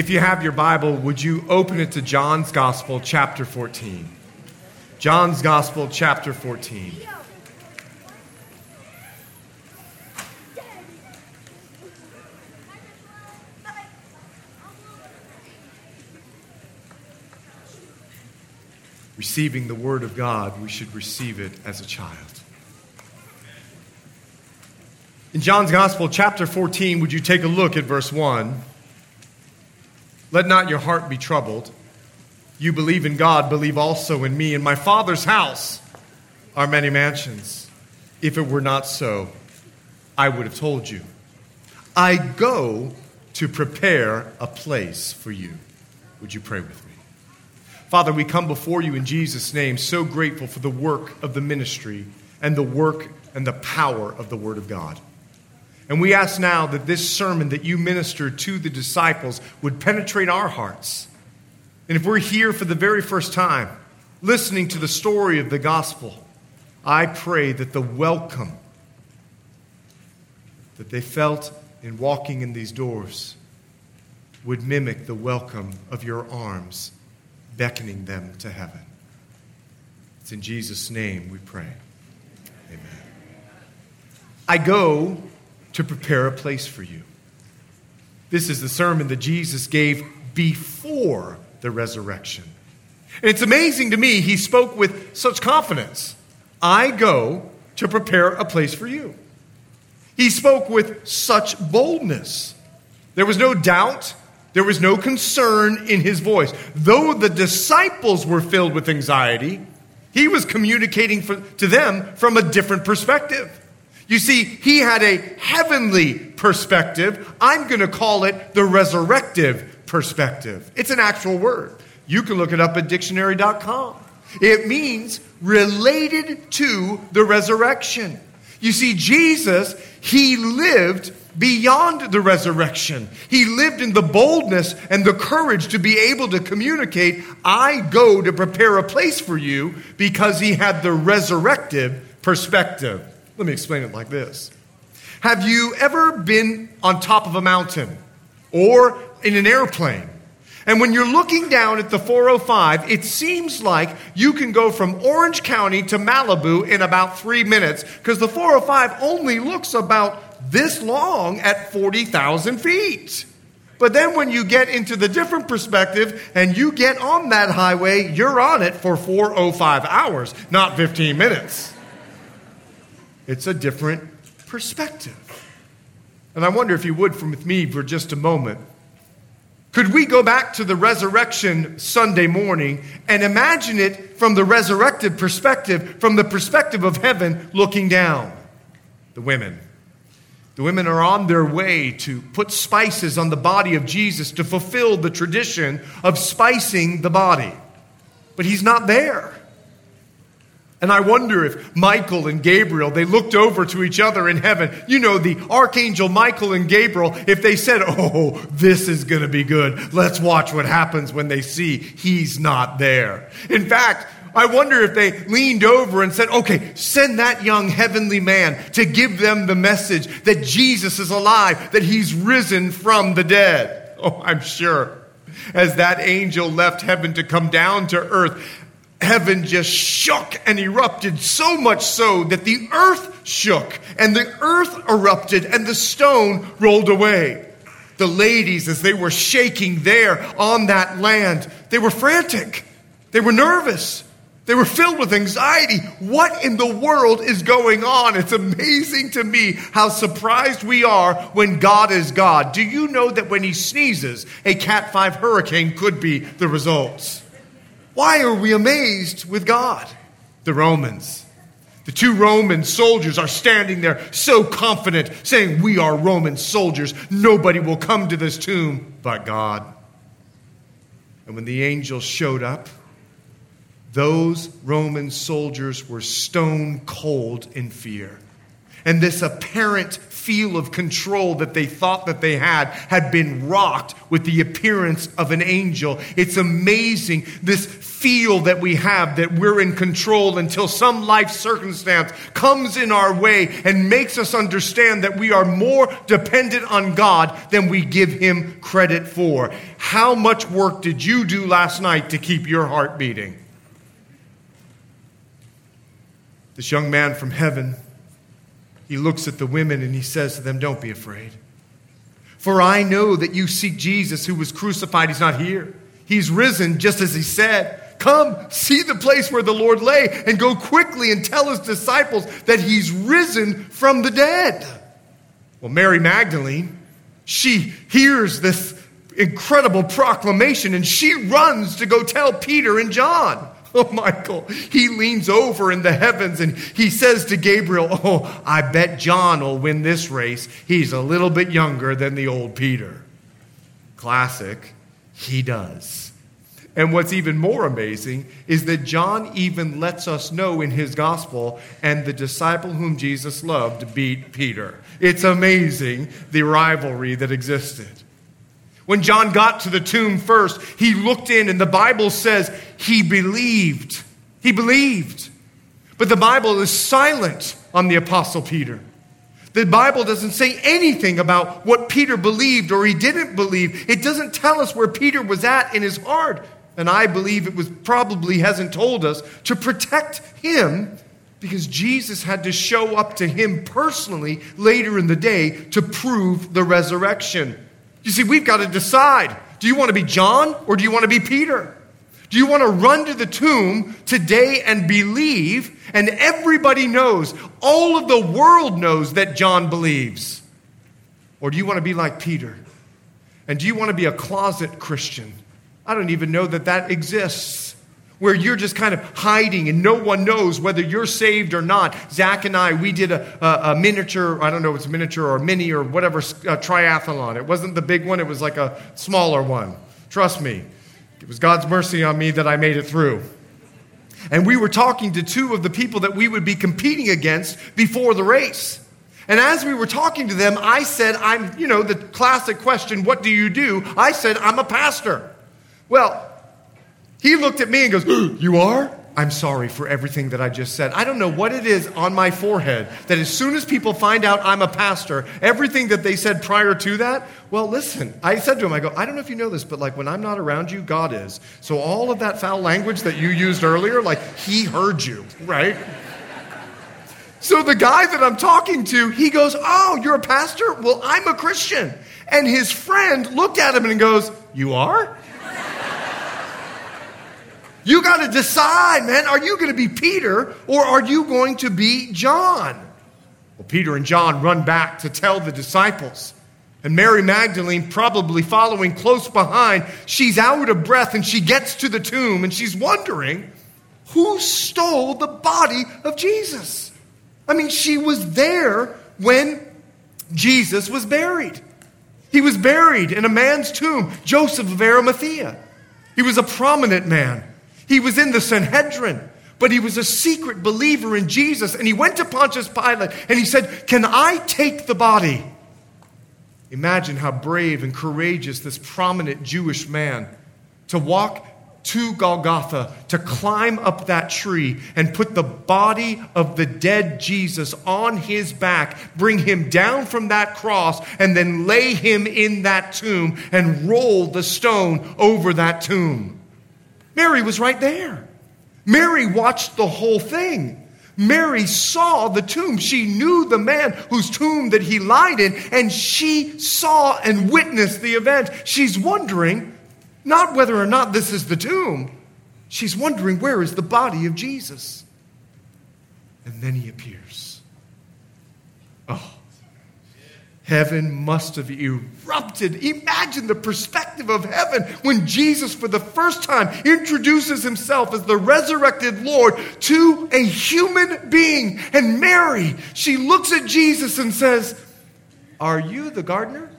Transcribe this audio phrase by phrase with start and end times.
[0.00, 4.08] If you have your Bible, would you open it to John's Gospel, chapter 14?
[4.98, 6.94] John's Gospel, chapter 14.
[19.18, 22.40] Receiving the Word of God, we should receive it as a child.
[25.34, 28.62] In John's Gospel, chapter 14, would you take a look at verse 1?
[30.32, 31.70] Let not your heart be troubled.
[32.58, 34.54] You believe in God, believe also in me.
[34.54, 35.80] In my Father's house
[36.54, 37.68] are many mansions.
[38.22, 39.28] If it were not so,
[40.16, 41.00] I would have told you.
[41.96, 42.92] I go
[43.34, 45.54] to prepare a place for you.
[46.20, 46.92] Would you pray with me?
[47.88, 51.40] Father, we come before you in Jesus' name, so grateful for the work of the
[51.40, 52.04] ministry
[52.40, 55.00] and the work and the power of the Word of God.
[55.90, 60.28] And we ask now that this sermon that you ministered to the disciples would penetrate
[60.28, 61.08] our hearts.
[61.88, 63.68] And if we're here for the very first time,
[64.22, 66.14] listening to the story of the gospel,
[66.84, 68.52] I pray that the welcome
[70.78, 71.52] that they felt
[71.82, 73.34] in walking in these doors
[74.44, 76.92] would mimic the welcome of your arms
[77.56, 78.80] beckoning them to heaven.
[80.20, 81.66] It's in Jesus' name we pray.
[82.68, 83.02] Amen.
[84.46, 85.20] I go
[85.74, 87.02] to prepare a place for you.
[88.30, 90.04] This is the sermon that Jesus gave
[90.34, 92.44] before the resurrection.
[93.22, 96.14] And it's amazing to me, he spoke with such confidence.
[96.62, 99.14] I go to prepare a place for you.
[100.16, 102.54] He spoke with such boldness.
[103.14, 104.14] There was no doubt,
[104.52, 106.52] there was no concern in his voice.
[106.74, 109.60] Though the disciples were filled with anxiety,
[110.12, 113.59] he was communicating for, to them from a different perspective.
[114.10, 117.32] You see, he had a heavenly perspective.
[117.40, 120.68] I'm going to call it the resurrective perspective.
[120.74, 121.76] It's an actual word.
[122.08, 123.94] You can look it up at dictionary.com.
[124.42, 128.18] It means related to the resurrection.
[128.58, 133.08] You see, Jesus, he lived beyond the resurrection.
[133.28, 138.20] He lived in the boldness and the courage to be able to communicate, I go
[138.20, 143.06] to prepare a place for you because he had the resurrective perspective.
[143.40, 144.50] Let me explain it like this
[145.22, 147.96] Have you ever been on top of a mountain
[148.52, 150.10] or in an airplane?
[150.66, 155.02] And when you're looking down at the 405, it seems like you can go from
[155.02, 160.82] Orange County to Malibu in about three minutes because the 405 only looks about this
[160.82, 163.24] long at 40,000 feet.
[163.78, 168.12] But then when you get into the different perspective and you get on that highway,
[168.12, 171.72] you're on it for 405 hours, not 15 minutes.
[173.30, 174.02] It's a different
[174.48, 175.16] perspective.
[176.34, 178.58] And I wonder if you would, from with me for just a moment,
[179.70, 185.16] could we go back to the resurrection Sunday morning and imagine it from the resurrected
[185.16, 188.36] perspective, from the perspective of heaven looking down?
[189.14, 189.60] The women.
[190.56, 194.42] The women are on their way to put spices on the body of Jesus to
[194.42, 197.52] fulfill the tradition of spicing the body.
[198.34, 199.39] But he's not there.
[200.82, 204.70] And I wonder if Michael and Gabriel, they looked over to each other in heaven.
[204.88, 209.28] You know, the archangel Michael and Gabriel, if they said, Oh, this is going to
[209.28, 213.30] be good, let's watch what happens when they see he's not there.
[213.50, 218.20] In fact, I wonder if they leaned over and said, Okay, send that young heavenly
[218.20, 223.24] man to give them the message that Jesus is alive, that he's risen from the
[223.24, 223.96] dead.
[224.02, 224.96] Oh, I'm sure.
[225.54, 228.59] As that angel left heaven to come down to earth,
[229.00, 234.88] heaven just shook and erupted, so much so that the earth shook and the earth
[234.88, 237.46] erupted and the stone rolled away.
[237.96, 242.64] The ladies, as they were shaking there on that land, they were frantic.
[243.10, 244.04] They were nervous.
[244.46, 245.78] They were filled with anxiety.
[246.00, 248.16] What in the world is going on?
[248.16, 252.52] It's amazing to me how surprised we are when God is God.
[252.52, 257.22] Do you know that when He sneezes, a Cat 5 hurricane could be the results?
[257.94, 259.86] Why are we amazed with God?
[260.44, 261.24] The Romans.
[261.86, 266.94] The two Roman soldiers are standing there so confident, saying, We are Roman soldiers.
[267.10, 269.64] Nobody will come to this tomb but God.
[271.26, 272.68] And when the angel showed up,
[273.92, 278.18] those Roman soldiers were stone cold in fear.
[278.84, 283.94] And this apparent feel of control that they thought that they had had been rocked
[284.10, 285.98] with the appearance of an angel.
[286.16, 292.12] It's amazing this feel that we have that we're in control until some life circumstance
[292.32, 297.36] comes in our way and makes us understand that we are more dependent on God
[297.50, 299.52] than we give him credit for.
[299.78, 303.36] How much work did you do last night to keep your heart beating?
[306.54, 307.74] This young man from heaven
[308.90, 311.30] he looks at the women and he says to them, Don't be afraid.
[312.38, 315.10] For I know that you seek Jesus who was crucified.
[315.10, 315.72] He's not here.
[316.06, 317.98] He's risen just as he said.
[318.00, 322.26] Come, see the place where the Lord lay, and go quickly and tell his disciples
[322.46, 324.66] that he's risen from the dead.
[325.60, 326.76] Well, Mary Magdalene,
[327.24, 328.76] she hears this
[329.16, 333.54] incredible proclamation and she runs to go tell Peter and John.
[333.74, 338.62] Oh, Michael, he leans over in the heavens and he says to Gabriel, Oh, I
[338.62, 340.48] bet John will win this race.
[340.66, 343.02] He's a little bit younger than the old Peter.
[343.96, 344.74] Classic,
[345.12, 346.10] he does.
[346.76, 351.60] And what's even more amazing is that John even lets us know in his gospel,
[351.82, 354.78] and the disciple whom Jesus loved beat Peter.
[355.00, 358.02] It's amazing the rivalry that existed.
[358.90, 363.04] When John got to the tomb first, he looked in, and the Bible says he
[363.04, 364.02] believed.
[364.42, 365.30] He believed.
[365.96, 368.80] But the Bible is silent on the Apostle Peter.
[369.52, 373.88] The Bible doesn't say anything about what Peter believed or he didn't believe.
[373.88, 376.44] It doesn't tell us where Peter was at in his heart.
[376.76, 380.98] And I believe it was probably hasn't told us to protect him
[381.38, 386.52] because Jesus had to show up to him personally later in the day to prove
[386.54, 387.68] the resurrection.
[388.02, 390.90] You see, we've got to decide do you want to be John or do you
[390.90, 391.76] want to be Peter?
[392.30, 395.90] Do you want to run to the tomb today and believe?
[395.92, 400.40] And everybody knows, all of the world knows that John believes.
[401.40, 402.56] Or do you want to be like Peter?
[403.48, 405.32] And do you want to be a closet Christian?
[405.84, 407.69] I don't even know that that exists
[408.20, 411.96] where you're just kind of hiding and no one knows whether you're saved or not.
[412.12, 415.26] Zach and I, we did a, a, a miniature, I don't know if it's miniature
[415.26, 417.36] or mini or whatever, uh, triathlon.
[417.36, 419.74] It wasn't the big one, it was like a smaller one.
[420.10, 420.62] Trust me,
[421.20, 423.22] it was God's mercy on me that I made it through.
[424.30, 427.58] And we were talking to two of the people that we would be competing against
[427.74, 428.84] before the race.
[429.28, 433.04] And as we were talking to them, I said, I'm, you know, the classic question,
[433.04, 433.82] what do you do?
[433.96, 435.34] I said, I'm a pastor.
[435.88, 436.29] Well,
[437.22, 438.04] he looked at me and goes,
[438.42, 438.96] You are?
[439.16, 440.92] I'm sorry for everything that I just said.
[440.92, 444.24] I don't know what it is on my forehead that as soon as people find
[444.24, 448.60] out I'm a pastor, everything that they said prior to that, well, listen, I said
[448.60, 450.22] to him, I go, I don't know if you know this, but like when I'm
[450.22, 451.40] not around you, God is.
[451.60, 455.76] So all of that foul language that you used earlier, like he heard you, right?
[457.40, 460.74] So the guy that I'm talking to, he goes, Oh, you're a pastor?
[460.74, 461.92] Well, I'm a Christian.
[462.28, 465.18] And his friend looked at him and goes, You are?
[467.90, 469.26] You got to decide, man.
[469.26, 472.76] Are you going to be Peter or are you going to be John?
[473.58, 476.32] Well, Peter and John run back to tell the disciples.
[476.84, 481.88] And Mary Magdalene, probably following close behind, she's out of breath and she gets to
[481.88, 483.50] the tomb and she's wondering
[484.10, 486.92] who stole the body of Jesus?
[487.48, 489.66] I mean, she was there when
[490.32, 491.60] Jesus was buried.
[492.30, 495.60] He was buried in a man's tomb, Joseph of Arimathea.
[496.14, 497.49] He was a prominent man.
[497.90, 499.20] He was in the Sanhedrin,
[499.58, 501.74] but he was a secret believer in Jesus.
[501.74, 505.44] And he went to Pontius Pilate and he said, Can I take the body?
[506.70, 510.28] Imagine how brave and courageous this prominent Jewish man
[510.86, 511.44] to walk
[511.82, 517.74] to Golgotha, to climb up that tree and put the body of the dead Jesus
[517.86, 522.92] on his back, bring him down from that cross, and then lay him in that
[522.92, 526.39] tomb and roll the stone over that tomb.
[527.14, 528.28] Mary was right there.
[528.84, 530.88] Mary watched the whole thing.
[531.16, 532.78] Mary saw the tomb.
[532.78, 538.00] She knew the man whose tomb that he lied in, and she saw and witnessed
[538.00, 538.50] the event.
[538.64, 539.76] She's wondering
[540.24, 542.10] not whether or not this is the tomb,
[542.68, 545.04] she's wondering where is the body of Jesus.
[546.44, 547.60] And then he appears.
[549.08, 549.34] Oh,
[550.70, 552.84] Heaven must have erupted.
[552.84, 558.36] Imagine the perspective of heaven when Jesus, for the first time, introduces himself as the
[558.36, 561.80] resurrected Lord to a human being.
[561.92, 564.80] And Mary, she looks at Jesus and says,
[565.58, 566.70] Are you the gardener?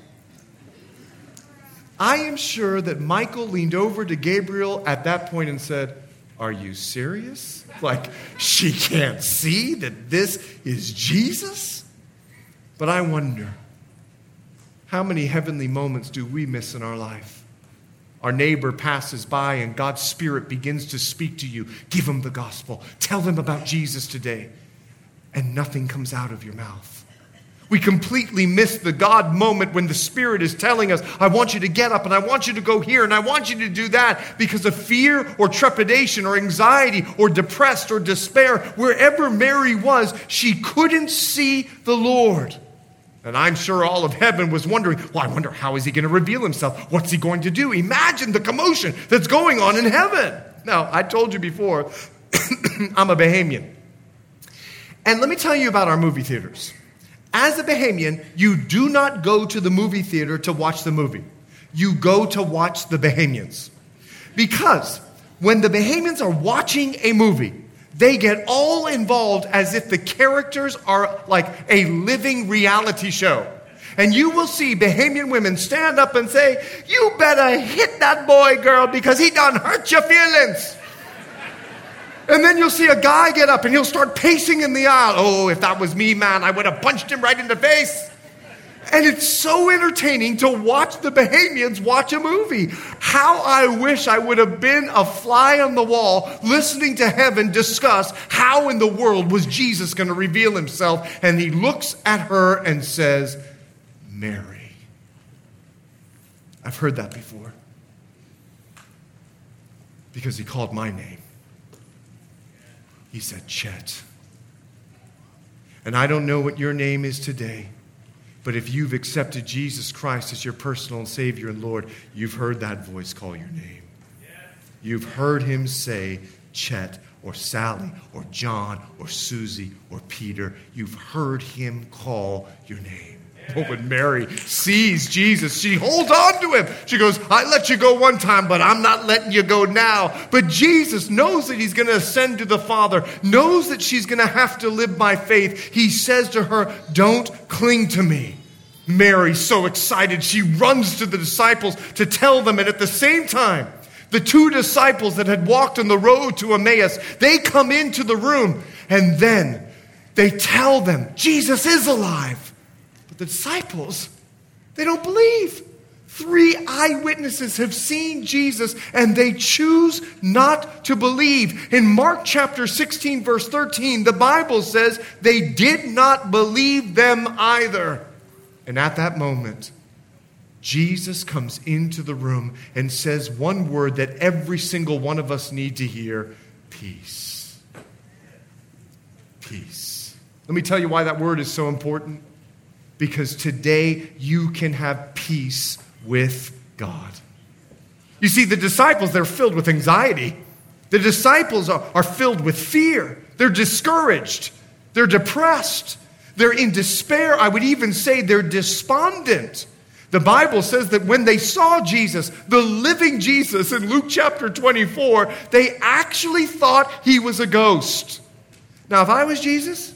[2.00, 6.02] I am sure that Michael leaned over to Gabriel at that point and said,
[6.40, 7.66] Are you serious?
[7.82, 11.84] Like, she can't see that this is Jesus?
[12.78, 13.54] But I wonder,
[14.92, 17.46] how many heavenly moments do we miss in our life?
[18.22, 21.68] Our neighbor passes by and God's Spirit begins to speak to you.
[21.90, 22.84] Give them the gospel.
[23.00, 24.50] Tell them about Jesus today.
[25.34, 27.06] And nothing comes out of your mouth.
[27.70, 31.62] We completely miss the God moment when the Spirit is telling us, I want you
[31.62, 33.70] to get up and I want you to go here and I want you to
[33.70, 38.58] do that because of fear or trepidation or anxiety or depressed or despair.
[38.76, 42.58] Wherever Mary was, she couldn't see the Lord.
[43.24, 46.04] And I'm sure all of heaven was wondering, well, I wonder how is he going
[46.04, 46.92] to reveal himself?
[46.92, 47.72] What's he going to do?
[47.72, 50.42] Imagine the commotion that's going on in heaven.
[50.66, 51.92] Now, I told you before,
[52.96, 53.76] I'm a Bahamian.
[55.06, 56.74] And let me tell you about our movie theaters.
[57.34, 61.24] As a Bahamian, you do not go to the movie theater to watch the movie.
[61.74, 63.70] You go to watch the Bahamians.
[64.36, 65.00] Because
[65.40, 67.61] when the Bahamians are watching a movie,
[67.96, 73.46] they get all involved as if the characters are like a living reality show.
[73.98, 78.62] And you will see Bahamian women stand up and say, You better hit that boy,
[78.62, 80.78] girl, because he done hurt your feelings.
[82.30, 85.16] And then you'll see a guy get up and he'll start pacing in the aisle.
[85.18, 88.10] Oh, if that was me, man, I would have punched him right in the face.
[88.92, 92.70] And it's so entertaining to watch the Bahamians watch a movie.
[93.00, 97.52] How I wish I would have been a fly on the wall listening to heaven
[97.52, 101.20] discuss how in the world was Jesus going to reveal himself.
[101.22, 103.38] And he looks at her and says,
[104.10, 104.72] Mary.
[106.64, 107.54] I've heard that before
[110.14, 111.18] because he called my name.
[113.12, 114.04] He said, Chet.
[115.84, 117.70] And I don't know what your name is today,
[118.44, 122.86] but if you've accepted Jesus Christ as your personal Savior and Lord, you've heard that
[122.86, 123.84] voice call your name.
[124.82, 126.20] You've heard him say,
[126.54, 130.56] Chet, or Sally, or John, or Susie, or Peter.
[130.74, 133.21] You've heard him call your name.
[133.56, 136.74] Oh, when Mary sees Jesus, she holds on to him.
[136.86, 140.28] She goes, I let you go one time, but I'm not letting you go now.
[140.32, 144.20] But Jesus knows that he's going to ascend to the Father, knows that she's going
[144.20, 145.74] to have to live by faith.
[145.74, 148.36] He says to her, Don't cling to me.
[148.88, 153.28] Mary, so excited, she runs to the disciples to tell them, and at the same
[153.28, 153.72] time,
[154.10, 158.18] the two disciples that had walked on the road to Emmaus, they come into the
[158.18, 159.66] room and then
[160.16, 162.51] they tell them, Jesus is alive.
[163.22, 164.10] The disciples,
[164.74, 165.62] they don't believe.
[166.08, 171.72] Three eyewitnesses have seen Jesus and they choose not to believe.
[171.72, 178.08] In Mark chapter 16, verse 13, the Bible says they did not believe them either.
[178.66, 179.70] And at that moment,
[180.62, 185.52] Jesus comes into the room and says one word that every single one of us
[185.52, 186.36] need to hear
[186.72, 187.60] peace.
[189.42, 190.16] Peace.
[190.48, 192.24] Let me tell you why that word is so important
[193.02, 197.10] because today you can have peace with God.
[198.20, 200.38] You see, the disciples, they're filled with anxiety.
[200.92, 203.18] The disciples are, are filled with fear.
[203.38, 204.54] They're discouraged.
[204.94, 205.98] They're depressed.
[206.36, 207.40] They're in despair.
[207.40, 209.66] I would even say they're despondent.
[210.12, 215.34] The Bible says that when they saw Jesus, the living Jesus in Luke chapter 24,
[215.50, 218.22] they actually thought he was a ghost.
[218.92, 219.96] Now, if I was Jesus,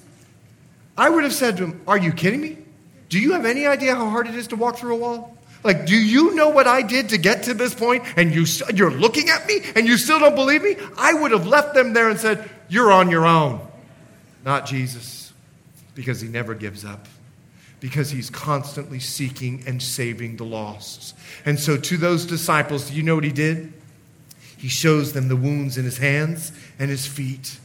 [0.97, 2.64] I would have said to him, Are you kidding me?
[3.09, 5.37] Do you have any idea how hard it is to walk through a wall?
[5.63, 8.03] Like, do you know what I did to get to this point?
[8.15, 10.75] and you, you're looking at me and you still don't believe me?
[10.97, 13.59] I would have left them there and said, You're on your own.
[14.45, 15.33] Not Jesus,
[15.95, 17.07] because he never gives up,
[17.79, 21.15] because he's constantly seeking and saving the lost.
[21.45, 23.73] And so, to those disciples, do you know what he did?
[24.55, 27.59] He shows them the wounds in his hands and his feet.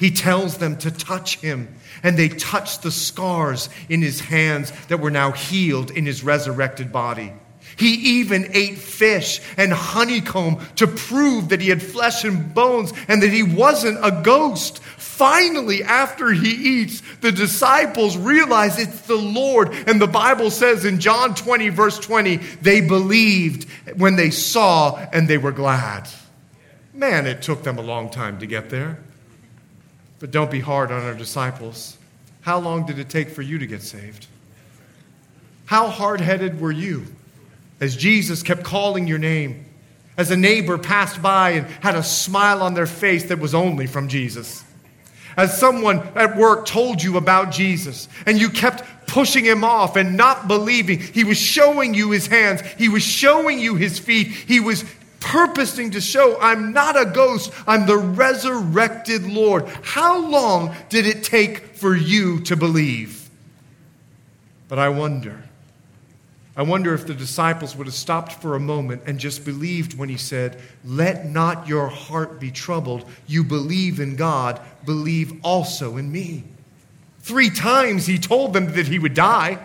[0.00, 1.68] He tells them to touch him,
[2.02, 6.90] and they touch the scars in his hands that were now healed in his resurrected
[6.90, 7.34] body.
[7.76, 13.22] He even ate fish and honeycomb to prove that he had flesh and bones and
[13.22, 14.78] that he wasn't a ghost.
[14.78, 19.70] Finally, after he eats, the disciples realize it's the Lord.
[19.86, 25.28] And the Bible says in John 20, verse 20, they believed when they saw and
[25.28, 26.08] they were glad.
[26.94, 28.98] Man, it took them a long time to get there.
[30.20, 31.98] But don't be hard on our disciples.
[32.42, 34.26] How long did it take for you to get saved?
[35.64, 37.06] How hard headed were you
[37.80, 39.64] as Jesus kept calling your name?
[40.16, 43.86] As a neighbor passed by and had a smile on their face that was only
[43.86, 44.64] from Jesus?
[45.36, 50.16] As someone at work told you about Jesus and you kept pushing him off and
[50.16, 50.98] not believing.
[50.98, 54.84] He was showing you his hands, he was showing you his feet, he was
[55.30, 59.68] purposing to show I'm not a ghost, I'm the resurrected Lord.
[59.82, 63.30] How long did it take for you to believe?
[64.66, 65.40] But I wonder.
[66.56, 70.08] I wonder if the disciples would have stopped for a moment and just believed when
[70.08, 73.08] he said, Let not your heart be troubled.
[73.28, 76.42] You believe in God, believe also in me.
[77.20, 79.58] Three times he told them that he would die.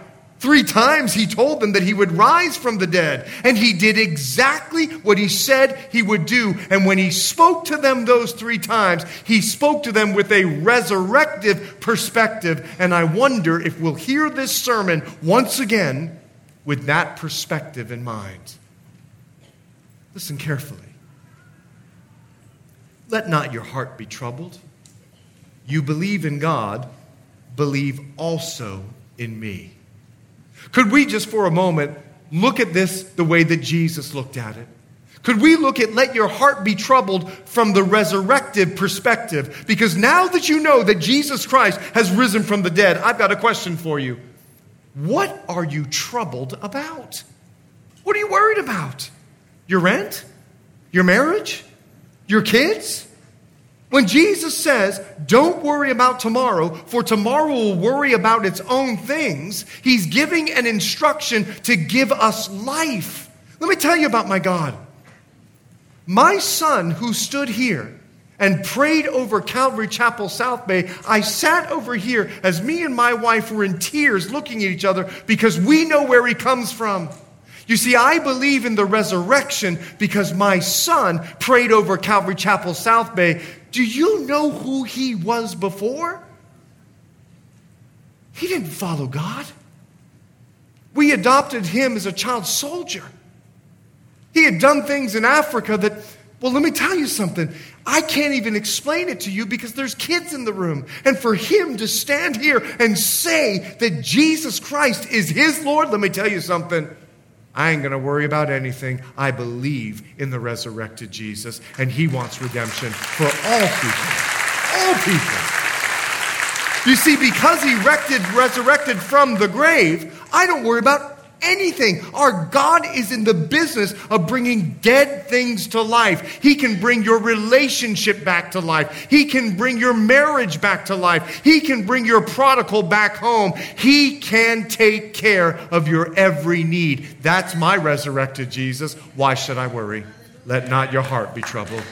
[0.46, 3.28] Three times he told them that he would rise from the dead.
[3.44, 6.54] And he did exactly what he said he would do.
[6.70, 10.44] And when he spoke to them those three times, he spoke to them with a
[10.44, 12.76] resurrective perspective.
[12.78, 16.20] And I wonder if we'll hear this sermon once again
[16.64, 18.54] with that perspective in mind.
[20.14, 20.94] Listen carefully.
[23.10, 24.60] Let not your heart be troubled.
[25.66, 26.88] You believe in God,
[27.56, 28.84] believe also
[29.18, 29.75] in me.
[30.72, 31.98] Could we just for a moment
[32.32, 34.68] look at this the way that Jesus looked at it?
[35.24, 39.66] Could we look at let your heart be troubled from the resurrective perspective?
[39.68, 43.32] Because now that you know that Jesus Christ has risen from the dead, I've got
[43.32, 44.20] a question for you.
[44.94, 47.24] What are you troubled about?
[48.04, 49.10] What are you worried about?
[49.66, 50.24] Your rent?
[50.92, 51.64] Your marriage?
[52.28, 53.08] Your kids?
[53.96, 59.64] When Jesus says, don't worry about tomorrow, for tomorrow will worry about its own things,
[59.86, 63.32] he's giving an instruction to give us life.
[63.62, 64.76] Let me tell you about my God.
[66.06, 67.98] My son, who stood here
[68.38, 73.14] and prayed over Calvary Chapel South Bay, I sat over here as me and my
[73.14, 77.08] wife were in tears looking at each other because we know where he comes from.
[77.68, 83.16] You see, I believe in the resurrection because my son prayed over Calvary Chapel South
[83.16, 83.42] Bay.
[83.72, 86.24] Do you know who he was before?
[88.34, 89.46] He didn't follow God.
[90.94, 93.04] We adopted him as a child soldier.
[94.34, 95.94] He had done things in Africa that,
[96.42, 97.54] well, let me tell you something.
[97.86, 100.86] I can't even explain it to you because there's kids in the room.
[101.04, 106.00] And for him to stand here and say that Jesus Christ is his Lord, let
[106.00, 106.90] me tell you something.
[107.56, 109.02] I ain't going to worry about anything.
[109.18, 114.06] I believe in the resurrected Jesus, and he wants redemption for all people.
[114.78, 115.56] All people.
[116.86, 122.02] You see, because he resurrected from the grave, I don't worry about anything.
[122.14, 126.40] Our God is in the business of bringing dead things to life.
[126.42, 129.08] He can bring your relationship back to life.
[129.10, 131.42] He can bring your marriage back to life.
[131.44, 133.54] He can bring your prodigal back home.
[133.78, 137.08] He can take care of your every need.
[137.22, 138.96] That's my resurrected Jesus.
[139.16, 140.04] Why should I worry?
[140.46, 141.84] Let not your heart be troubled.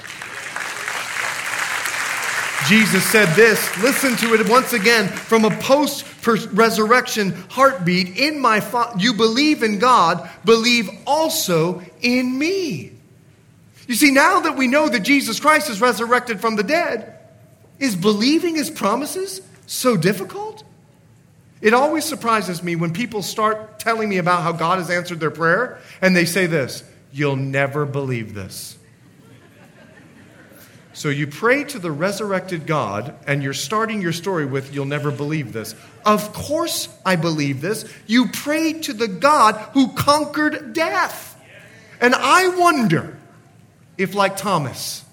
[2.67, 8.17] Jesus said this, listen to it once again from a post resurrection heartbeat.
[8.17, 12.91] In my fa- you believe in God, believe also in me.
[13.88, 17.19] You see, now that we know that Jesus Christ is resurrected from the dead,
[17.79, 20.63] is believing his promises so difficult?
[21.62, 25.31] It always surprises me when people start telling me about how God has answered their
[25.31, 28.77] prayer and they say this, you'll never believe this.
[30.93, 35.12] So you pray to the resurrected God, and you're starting your story with, You'll never
[35.12, 35.73] believe this.
[36.06, 37.91] Of course, I believe this.
[38.06, 41.36] You pray to the God who conquered death.
[41.99, 43.17] And I wonder
[43.97, 45.03] if, like Thomas,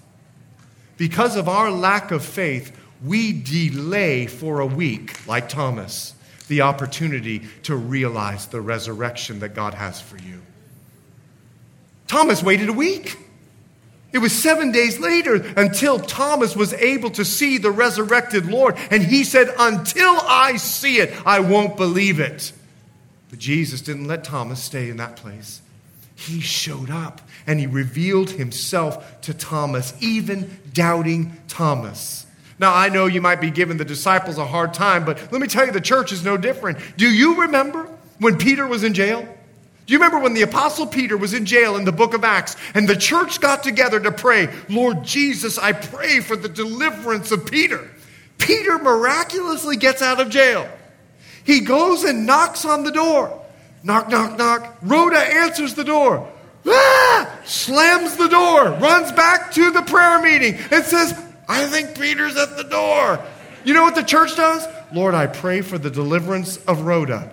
[0.97, 6.13] because of our lack of faith, we delay for a week, like Thomas,
[6.47, 10.41] the opportunity to realize the resurrection that God has for you.
[12.07, 13.17] Thomas waited a week.
[14.13, 18.75] It was seven days later until Thomas was able to see the resurrected Lord.
[18.89, 22.51] And he said, Until I see it, I won't believe it.
[23.29, 25.61] But Jesus didn't let Thomas stay in that place.
[26.15, 32.25] He showed up and he revealed himself to Thomas, even doubting Thomas.
[32.59, 35.47] Now, I know you might be giving the disciples a hard time, but let me
[35.47, 36.77] tell you, the church is no different.
[36.95, 37.87] Do you remember
[38.19, 39.27] when Peter was in jail?
[39.91, 42.55] Do you remember when the Apostle Peter was in jail in the book of Acts
[42.73, 47.45] and the church got together to pray, Lord Jesus, I pray for the deliverance of
[47.45, 47.91] Peter?
[48.37, 50.65] Peter miraculously gets out of jail.
[51.43, 53.37] He goes and knocks on the door.
[53.83, 54.77] Knock, knock, knock.
[54.81, 56.25] Rhoda answers the door.
[56.65, 57.39] Ah!
[57.43, 62.55] Slams the door, runs back to the prayer meeting, and says, I think Peter's at
[62.55, 63.21] the door.
[63.65, 64.65] You know what the church does?
[64.93, 67.29] Lord, I pray for the deliverance of Rhoda.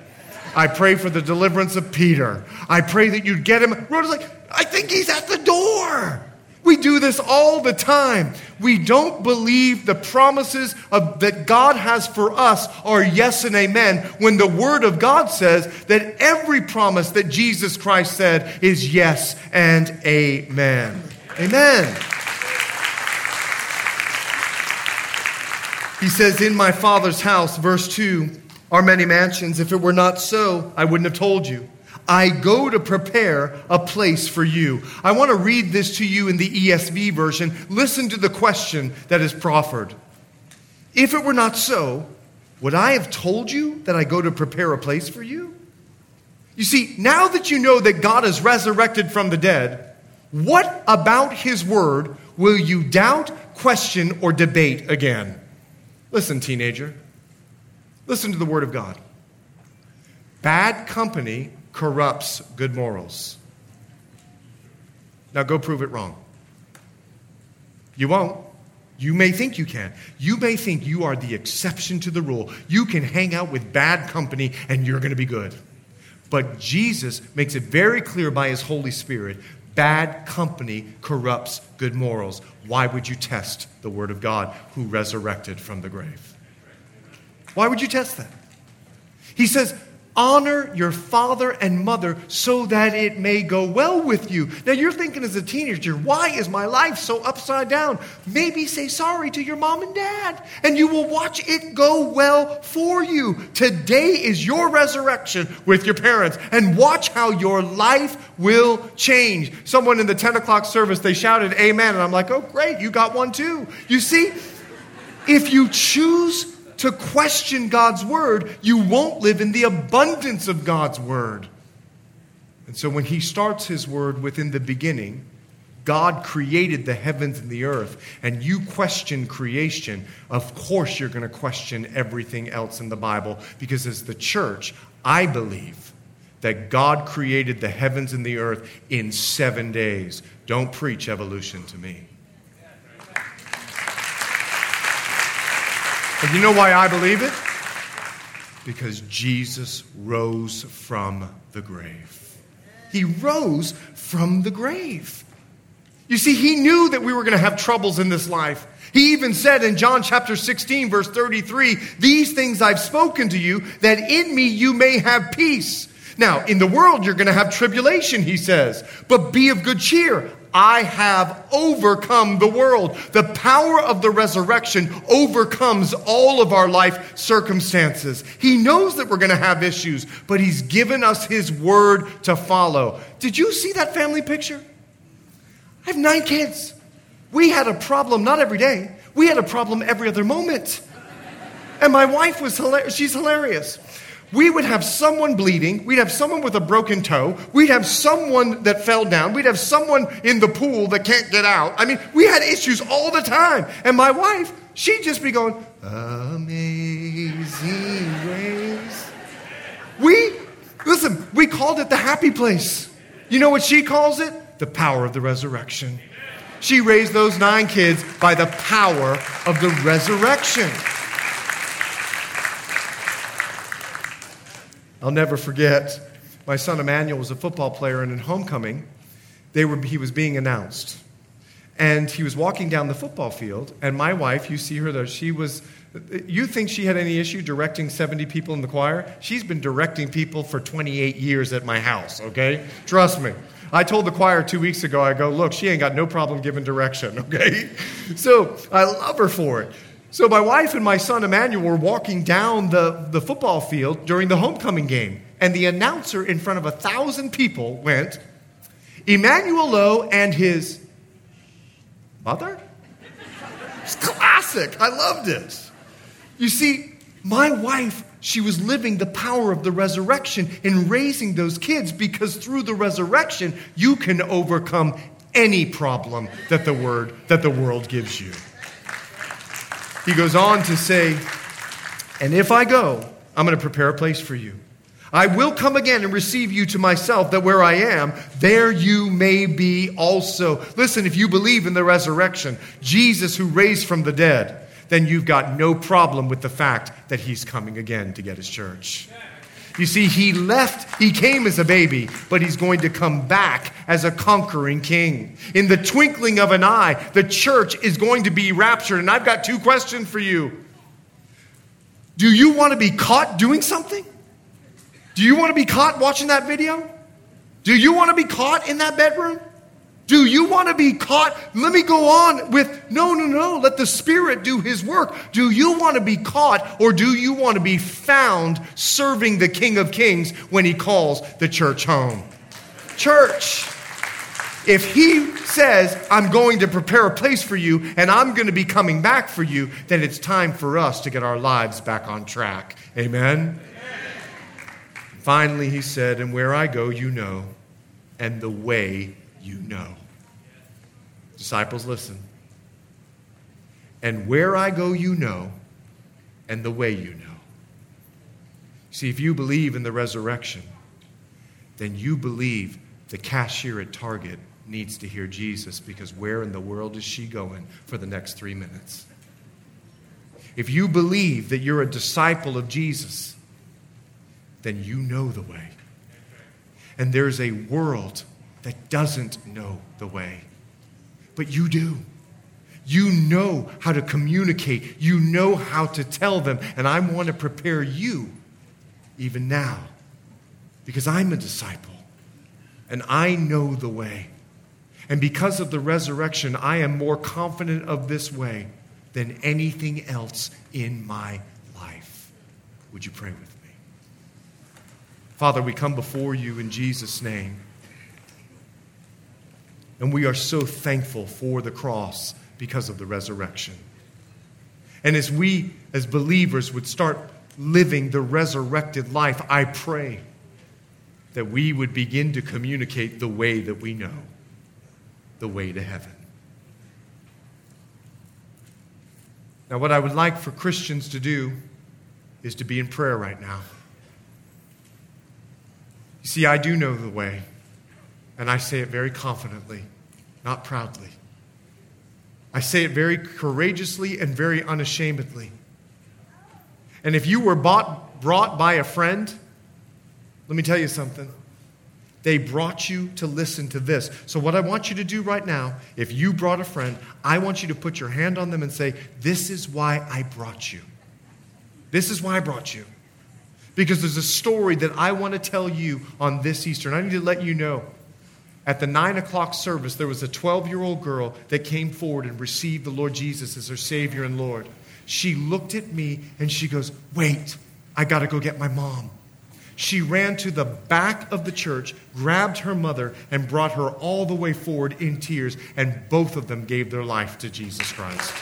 [0.58, 2.42] I pray for the deliverance of Peter.
[2.68, 3.86] I pray that you'd get him.
[3.88, 6.20] Rhoda's like, I think he's at the door.
[6.64, 8.34] We do this all the time.
[8.58, 13.98] We don't believe the promises of, that God has for us are yes and amen
[14.18, 19.36] when the Word of God says that every promise that Jesus Christ said is yes
[19.52, 21.00] and amen.
[21.38, 21.86] Amen.
[26.00, 28.28] He says, In my Father's house, verse 2,
[28.70, 29.60] are many mansions.
[29.60, 31.68] If it were not so, I wouldn't have told you.
[32.08, 34.82] I go to prepare a place for you.
[35.04, 37.54] I want to read this to you in the ESV version.
[37.68, 39.94] Listen to the question that is proffered.
[40.94, 42.06] If it were not so,
[42.60, 45.54] would I have told you that I go to prepare a place for you?
[46.56, 49.94] You see, now that you know that God is resurrected from the dead,
[50.32, 55.40] what about his word will you doubt, question, or debate again?
[56.10, 56.94] Listen, teenager.
[58.08, 58.98] Listen to the word of God.
[60.42, 63.36] Bad company corrupts good morals.
[65.34, 66.16] Now go prove it wrong.
[67.96, 68.44] You won't.
[68.98, 69.92] You may think you can.
[70.18, 72.50] You may think you are the exception to the rule.
[72.66, 75.54] You can hang out with bad company and you're going to be good.
[76.30, 79.36] But Jesus makes it very clear by his Holy Spirit
[79.74, 82.40] bad company corrupts good morals.
[82.66, 86.37] Why would you test the Word of God who resurrected from the grave?
[87.58, 88.30] Why would you test that?
[89.34, 89.74] He says,
[90.14, 94.48] Honor your father and mother so that it may go well with you.
[94.64, 97.98] Now you're thinking as a teenager, why is my life so upside down?
[98.28, 102.62] Maybe say sorry to your mom and dad, and you will watch it go well
[102.62, 103.38] for you.
[103.54, 109.52] Today is your resurrection with your parents, and watch how your life will change.
[109.64, 111.94] Someone in the 10 o'clock service, they shouted, Amen.
[111.94, 113.66] And I'm like, oh, great, you got one too.
[113.88, 114.32] You see,
[115.26, 120.98] if you choose to question God's word, you won't live in the abundance of God's
[120.98, 121.48] word.
[122.66, 125.24] And so when he starts his word within the beginning,
[125.84, 131.22] God created the heavens and the earth, and you question creation, of course you're going
[131.22, 135.94] to question everything else in the Bible because as the church, I believe
[136.42, 140.22] that God created the heavens and the earth in seven days.
[140.44, 142.06] Don't preach evolution to me.
[146.20, 147.32] And you know why I believe it?
[148.66, 152.36] Because Jesus rose from the grave.
[152.90, 155.24] He rose from the grave.
[156.08, 158.66] You see, he knew that we were going to have troubles in this life.
[158.92, 163.60] He even said in John chapter 16, verse 33, These things I've spoken to you,
[163.80, 165.86] that in me you may have peace.
[166.16, 169.78] Now, in the world, you're going to have tribulation, he says, but be of good
[169.78, 170.32] cheer.
[170.52, 172.96] I have overcome the world.
[173.12, 178.24] The power of the resurrection overcomes all of our life circumstances.
[178.38, 182.36] He knows that we're going to have issues, but He's given us His word to
[182.36, 183.00] follow.
[183.18, 184.62] Did you see that family picture?
[185.86, 186.74] I have nine kids.
[187.32, 190.82] We had a problem not every day, we had a problem every other moment.
[191.80, 192.96] And my wife was hilarious.
[192.96, 193.78] She's hilarious
[194.32, 198.62] we would have someone bleeding, we'd have someone with a broken toe, we'd have someone
[198.64, 201.74] that fell down, we'd have someone in the pool that can't get out.
[201.78, 203.66] I mean, we had issues all the time.
[203.84, 207.40] And my wife, she'd just be going, Amazing
[208.22, 209.10] grace.
[209.98, 210.32] We,
[210.84, 212.94] listen, we called it the happy place.
[213.28, 214.58] You know what she calls it?
[214.58, 215.98] The power of the resurrection.
[216.60, 219.12] She raised those nine kids by the power
[219.46, 220.68] of the resurrection.
[225.02, 226.00] I'll never forget,
[226.46, 228.86] my son Emmanuel was a football player, and in homecoming,
[229.52, 230.98] they were, he was being announced.
[231.78, 235.06] And he was walking down the football field, and my wife, you see her there,
[235.06, 235.62] she was,
[236.26, 239.14] you think she had any issue directing 70 people in the choir?
[239.20, 242.66] She's been directing people for 28 years at my house, okay?
[242.86, 243.32] Trust me.
[243.72, 246.40] I told the choir two weeks ago, I go, look, she ain't got no problem
[246.40, 247.68] giving direction, okay?
[248.16, 249.72] So I love her for it.
[250.10, 254.28] So my wife and my son Emmanuel were walking down the, the football field during
[254.28, 258.18] the homecoming game, and the announcer in front of a thousand people went,
[259.06, 260.84] Emmanuel Lowe and his
[262.24, 262.58] mother?
[263.82, 264.80] It's classic.
[264.80, 265.70] I loved it.
[266.38, 266.92] You see,
[267.22, 272.36] my wife, she was living the power of the resurrection in raising those kids because
[272.36, 274.98] through the resurrection, you can overcome
[275.34, 278.32] any problem that the word that the world gives you.
[280.08, 281.18] He goes on to say,
[282.22, 284.54] And if I go, I'm going to prepare a place for you.
[285.12, 289.10] I will come again and receive you to myself, that where I am, there you
[289.10, 290.64] may be also.
[290.78, 295.26] Listen, if you believe in the resurrection, Jesus who raised from the dead, then you've
[295.26, 299.10] got no problem with the fact that he's coming again to get his church.
[299.78, 303.72] You see, he left, he came as a baby, but he's going to come back
[303.86, 305.36] as a conquering king.
[305.54, 308.98] In the twinkling of an eye, the church is going to be raptured.
[308.98, 310.64] And I've got two questions for you.
[312.16, 314.04] Do you want to be caught doing something?
[315.14, 316.90] Do you want to be caught watching that video?
[317.62, 319.38] Do you want to be caught in that bedroom?
[320.08, 321.36] Do you want to be caught?
[321.54, 323.58] Let me go on with no, no, no.
[323.58, 325.14] Let the Spirit do His work.
[325.32, 329.50] Do you want to be caught or do you want to be found serving the
[329.50, 332.22] King of Kings when He calls the church home?
[332.96, 333.68] Church,
[334.66, 338.52] if He says, I'm going to prepare a place for you and I'm going to
[338.52, 342.08] be coming back for you, then it's time for us to get our lives back
[342.08, 342.76] on track.
[342.96, 343.38] Amen?
[343.38, 343.60] Amen.
[345.18, 347.44] Finally, He said, And where I go, you know,
[348.18, 349.14] and the way
[349.48, 349.94] you know.
[351.36, 352.18] Disciples, listen.
[354.02, 355.50] And where I go, you know,
[356.48, 357.24] and the way you know.
[358.90, 360.62] See, if you believe in the resurrection,
[361.78, 366.60] then you believe the cashier at Target needs to hear Jesus because where in the
[366.60, 369.06] world is she going for the next three minutes?
[370.56, 373.36] If you believe that you're a disciple of Jesus,
[374.62, 375.68] then you know the way.
[376.98, 378.24] And there's a world
[378.62, 380.40] that doesn't know the way.
[381.36, 381.98] But you do.
[382.84, 386.58] You know how to communicate, you know how to tell them.
[386.74, 388.30] And I want to prepare you
[389.18, 389.78] even now
[390.86, 391.92] because I'm a disciple
[392.88, 394.28] and I know the way.
[395.10, 398.68] And because of the resurrection, I am more confident of this way
[399.12, 401.40] than anything else in my
[401.74, 402.30] life.
[402.92, 403.70] Would you pray with me?
[405.36, 407.60] Father, we come before you in Jesus' name.
[410.00, 413.74] And we are so thankful for the cross because of the resurrection.
[415.04, 417.18] And as we, as believers, would start
[417.56, 420.20] living the resurrected life, I pray
[421.34, 424.14] that we would begin to communicate the way that we know,
[425.38, 426.14] the way to heaven.
[429.70, 431.52] Now, what I would like for Christians to do
[432.42, 433.60] is to be in prayer right now.
[436.22, 437.42] You see, I do know the way.
[438.38, 439.82] And I say it very confidently,
[440.44, 441.08] not proudly.
[442.54, 445.50] I say it very courageously and very unashamedly.
[447.04, 449.32] And if you were bought, brought by a friend,
[450.46, 451.30] let me tell you something.
[452.22, 454.10] They brought you to listen to this.
[454.26, 457.38] So, what I want you to do right now, if you brought a friend, I
[457.38, 460.72] want you to put your hand on them and say, This is why I brought
[460.72, 460.80] you.
[461.90, 462.84] This is why I brought you.
[463.76, 466.88] Because there's a story that I want to tell you on this Easter.
[466.88, 467.84] And I need to let you know
[468.68, 472.26] at the nine o'clock service, there was a 12 year old girl that came forward
[472.26, 474.68] and received the Lord Jesus as her Savior and Lord.
[475.06, 477.56] She looked at me and she goes, Wait,
[477.96, 479.08] I got to go get my mom.
[479.74, 484.26] She ran to the back of the church, grabbed her mother, and brought her all
[484.26, 488.34] the way forward in tears, and both of them gave their life to Jesus Christ.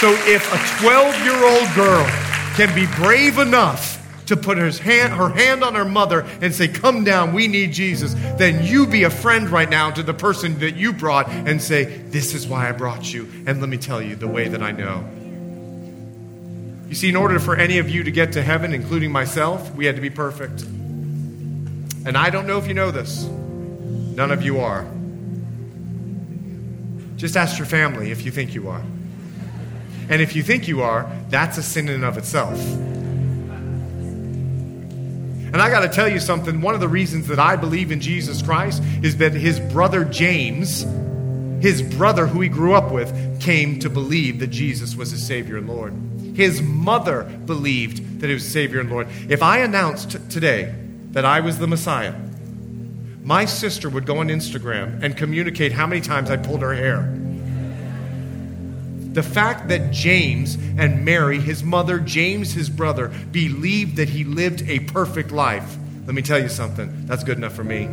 [0.00, 2.04] So if a 12 year old girl
[2.56, 6.68] can be brave enough to put her hand, her hand on her mother and say,
[6.68, 10.58] Come down, we need Jesus, then you be a friend right now to the person
[10.60, 13.28] that you brought and say, This is why I brought you.
[13.46, 15.04] And let me tell you the way that I know.
[16.88, 19.86] You see, in order for any of you to get to heaven, including myself, we
[19.86, 20.62] had to be perfect.
[20.62, 23.24] And I don't know if you know this.
[23.24, 24.86] None of you are.
[27.16, 28.82] Just ask your family if you think you are.
[30.08, 32.58] And if you think you are, that's a sin in and of itself.
[35.54, 36.60] And I got to tell you something.
[36.60, 40.84] One of the reasons that I believe in Jesus Christ is that his brother James,
[41.62, 45.56] his brother who he grew up with, came to believe that Jesus was his Savior
[45.58, 45.94] and Lord.
[46.34, 49.06] His mother believed that he was Savior and Lord.
[49.28, 50.74] If I announced today
[51.12, 52.16] that I was the Messiah,
[53.22, 57.02] my sister would go on Instagram and communicate how many times I pulled her hair
[59.14, 64.68] the fact that James and Mary, his mother, James, his brother, believed that he lived
[64.68, 65.76] a perfect life.
[66.04, 67.06] Let me tell you something.
[67.06, 67.84] That's good enough for me.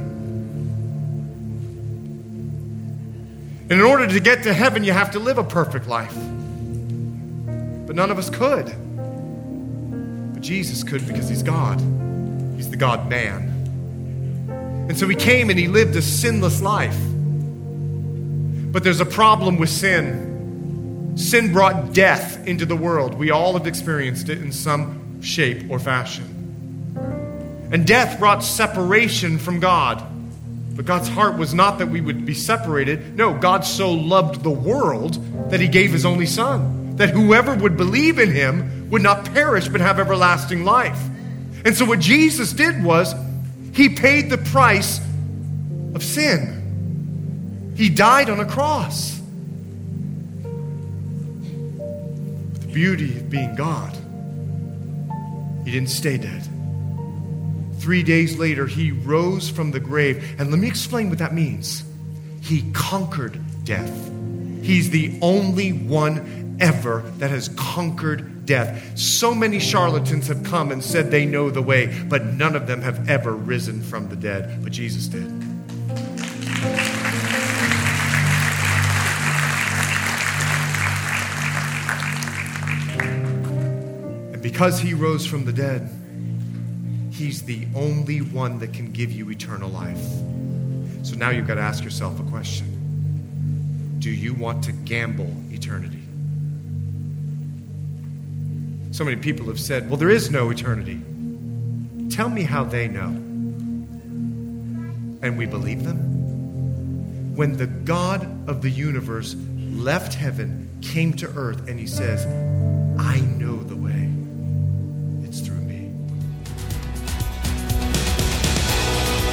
[3.70, 6.16] And in order to get to heaven, you have to live a perfect life.
[7.86, 8.66] But none of us could.
[10.34, 11.80] But Jesus could because he's God,
[12.56, 13.50] he's the God man.
[14.90, 16.98] And so he came and he lived a sinless life.
[18.72, 20.31] But there's a problem with sin.
[21.16, 23.16] Sin brought death into the world.
[23.16, 26.28] We all have experienced it in some shape or fashion.
[27.72, 30.04] And death brought separation from God.
[30.76, 33.16] But God's heart was not that we would be separated.
[33.16, 37.78] No, God so loved the world that he gave his only son that whoever would
[37.78, 41.00] believe in him would not perish but have everlasting life.
[41.64, 43.14] And so, what Jesus did was,
[43.74, 45.00] he paid the price
[45.94, 47.74] of sin.
[47.76, 49.21] He died on a cross.
[52.74, 53.96] Beauty of being God,
[55.66, 56.48] he didn't stay dead.
[57.80, 60.36] Three days later, he rose from the grave.
[60.40, 61.84] And let me explain what that means.
[62.42, 64.12] He conquered death.
[64.62, 68.98] He's the only one ever that has conquered death.
[68.98, 72.82] So many charlatans have come and said they know the way, but none of them
[72.82, 74.64] have ever risen from the dead.
[74.64, 75.51] But Jesus did.
[84.52, 85.90] Because he rose from the dead,
[87.10, 90.04] he's the only one that can give you eternal life.
[91.04, 96.04] So now you've got to ask yourself a question Do you want to gamble eternity?
[98.92, 101.00] So many people have said, Well, there is no eternity.
[102.10, 103.08] Tell me how they know.
[105.24, 107.36] And we believe them.
[107.38, 109.38] When the God of the universe
[109.72, 112.26] left heaven, came to earth, and he says,
[113.00, 113.20] I